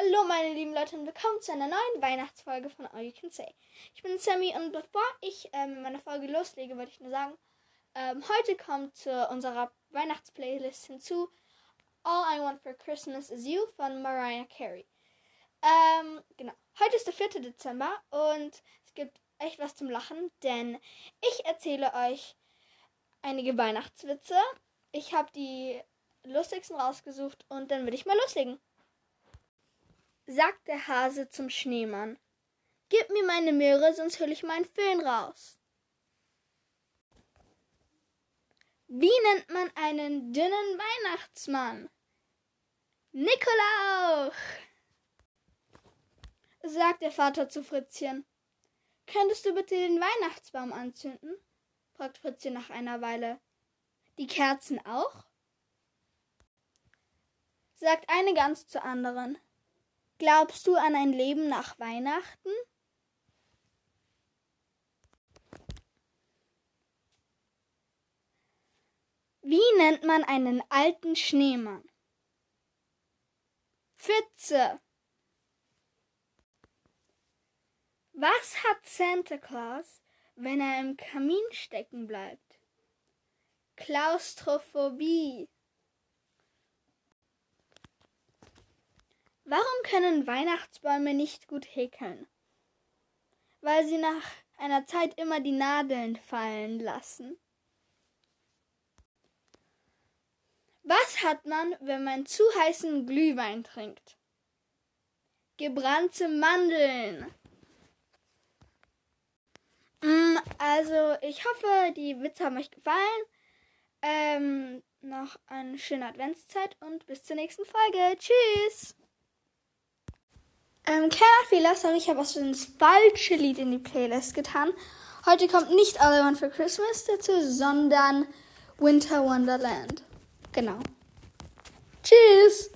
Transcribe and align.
Hallo 0.00 0.22
meine 0.28 0.54
lieben 0.54 0.74
Leute 0.74 0.96
und 0.96 1.06
willkommen 1.06 1.40
zu 1.40 1.50
einer 1.50 1.66
neuen 1.66 2.02
Weihnachtsfolge 2.02 2.70
von 2.70 2.86
All 2.86 3.02
You 3.02 3.12
Can 3.18 3.32
Say. 3.32 3.52
Ich 3.96 4.02
bin 4.02 4.16
Sammy 4.16 4.54
und 4.54 4.70
bevor 4.70 5.02
ich 5.20 5.48
ähm, 5.52 5.74
mit 5.74 5.82
meiner 5.82 5.98
Folge 5.98 6.28
loslege, 6.28 6.76
wollte 6.76 6.92
ich 6.92 7.00
nur 7.00 7.10
sagen, 7.10 7.36
ähm, 7.96 8.22
heute 8.28 8.56
kommt 8.56 8.94
zu 8.94 9.10
unserer 9.28 9.72
Weihnachtsplaylist 9.90 10.86
hinzu 10.86 11.28
All 12.04 12.36
I 12.36 12.40
Want 12.40 12.62
for 12.62 12.74
Christmas 12.74 13.30
Is 13.30 13.44
You 13.44 13.66
von 13.74 14.00
Mariah 14.00 14.46
Carey. 14.56 14.86
Ähm, 15.62 16.22
genau. 16.36 16.52
Heute 16.78 16.94
ist 16.94 17.08
der 17.08 17.14
4. 17.14 17.40
Dezember 17.40 17.90
und 18.10 18.62
es 18.84 18.94
gibt 18.94 19.20
echt 19.40 19.58
was 19.58 19.74
zum 19.74 19.90
Lachen, 19.90 20.30
denn 20.44 20.78
ich 21.28 21.44
erzähle 21.44 21.92
euch 21.94 22.36
einige 23.22 23.58
Weihnachtswitze. 23.58 24.36
Ich 24.92 25.12
habe 25.12 25.32
die 25.32 25.82
lustigsten 26.22 26.76
rausgesucht 26.76 27.44
und 27.48 27.72
dann 27.72 27.84
will 27.84 27.94
ich 27.94 28.06
mal 28.06 28.16
loslegen. 28.18 28.60
Sagt 30.30 30.68
der 30.68 30.86
Hase 30.86 31.30
zum 31.30 31.48
Schneemann. 31.48 32.18
Gib 32.90 33.08
mir 33.08 33.24
meine 33.24 33.50
Möhre, 33.50 33.94
sonst 33.94 34.20
hüll 34.20 34.30
ich 34.30 34.42
meinen 34.42 34.66
Föhn 34.66 35.00
raus. 35.00 35.58
Wie 38.88 39.10
nennt 39.24 39.48
man 39.48 39.70
einen 39.74 40.34
dünnen 40.34 40.50
Weihnachtsmann? 40.50 41.88
Nikolauch! 43.12 44.34
sagt 46.62 47.00
der 47.00 47.10
Vater 47.12 47.48
zu 47.48 47.64
Fritzchen. 47.64 48.26
Könntest 49.06 49.46
du 49.46 49.54
bitte 49.54 49.76
den 49.76 49.98
Weihnachtsbaum 49.98 50.74
anzünden? 50.74 51.38
fragt 51.94 52.18
Fritzchen 52.18 52.52
nach 52.52 52.68
einer 52.68 53.00
Weile. 53.00 53.40
Die 54.18 54.26
Kerzen 54.26 54.78
auch? 54.84 55.24
sagt 57.72 58.10
eine 58.10 58.34
Gans 58.34 58.66
zur 58.66 58.84
anderen. 58.84 59.38
Glaubst 60.18 60.66
du 60.66 60.74
an 60.74 60.96
ein 60.96 61.12
Leben 61.12 61.48
nach 61.48 61.78
Weihnachten? 61.78 62.50
Wie 69.42 69.76
nennt 69.78 70.02
man 70.02 70.24
einen 70.24 70.60
alten 70.68 71.14
Schneemann? 71.14 71.88
Pfütze. 73.96 74.80
Was 78.12 78.64
hat 78.64 78.84
Santa 78.84 79.38
Claus, 79.38 80.02
wenn 80.34 80.60
er 80.60 80.80
im 80.80 80.96
Kamin 80.96 81.44
stecken 81.52 82.08
bleibt? 82.08 82.58
Klaustrophobie. 83.76 85.48
Warum 89.50 89.82
können 89.82 90.26
Weihnachtsbäume 90.26 91.14
nicht 91.14 91.48
gut 91.48 91.64
häkeln? 91.74 92.28
Weil 93.62 93.86
sie 93.86 93.96
nach 93.96 94.22
einer 94.58 94.84
Zeit 94.84 95.18
immer 95.18 95.40
die 95.40 95.52
Nadeln 95.52 96.16
fallen 96.16 96.80
lassen. 96.80 97.38
Was 100.82 101.24
hat 101.24 101.46
man, 101.46 101.74
wenn 101.80 102.04
man 102.04 102.26
zu 102.26 102.42
heißen 102.58 103.06
Glühwein 103.06 103.64
trinkt? 103.64 104.18
Gebrannte 105.56 106.28
Mandeln. 106.28 107.34
Mm, 110.02 110.36
also, 110.58 111.16
ich 111.22 111.42
hoffe, 111.46 111.94
die 111.96 112.20
Witze 112.20 112.44
haben 112.44 112.58
euch 112.58 112.70
gefallen. 112.70 113.24
Ähm, 114.02 114.82
noch 115.00 115.40
eine 115.46 115.78
schöne 115.78 116.06
Adventszeit 116.06 116.76
und 116.80 117.06
bis 117.06 117.24
zur 117.24 117.36
nächsten 117.36 117.64
Folge. 117.64 118.18
Tschüss! 118.18 118.94
Ähm, 120.88 121.10
kleiner 121.10 121.46
Fehler, 121.50 121.74
sorry, 121.74 121.98
ich 121.98 122.08
habe 122.08 122.20
was 122.20 122.32
für 122.32 122.42
das 122.42 122.66
falsche 122.78 123.34
Lied 123.34 123.58
in 123.58 123.70
die 123.70 123.78
Playlist 123.78 124.32
getan. 124.32 124.70
Heute 125.26 125.46
kommt 125.46 125.70
nicht 125.74 126.00
All 126.00 126.18
I 126.18 126.24
Want 126.24 126.38
for 126.38 126.48
Christmas 126.48 127.04
dazu, 127.04 127.32
sondern 127.42 128.26
Winter 128.78 129.22
Wonderland. 129.22 130.02
Genau. 130.52 130.78
Tschüss! 132.02 132.70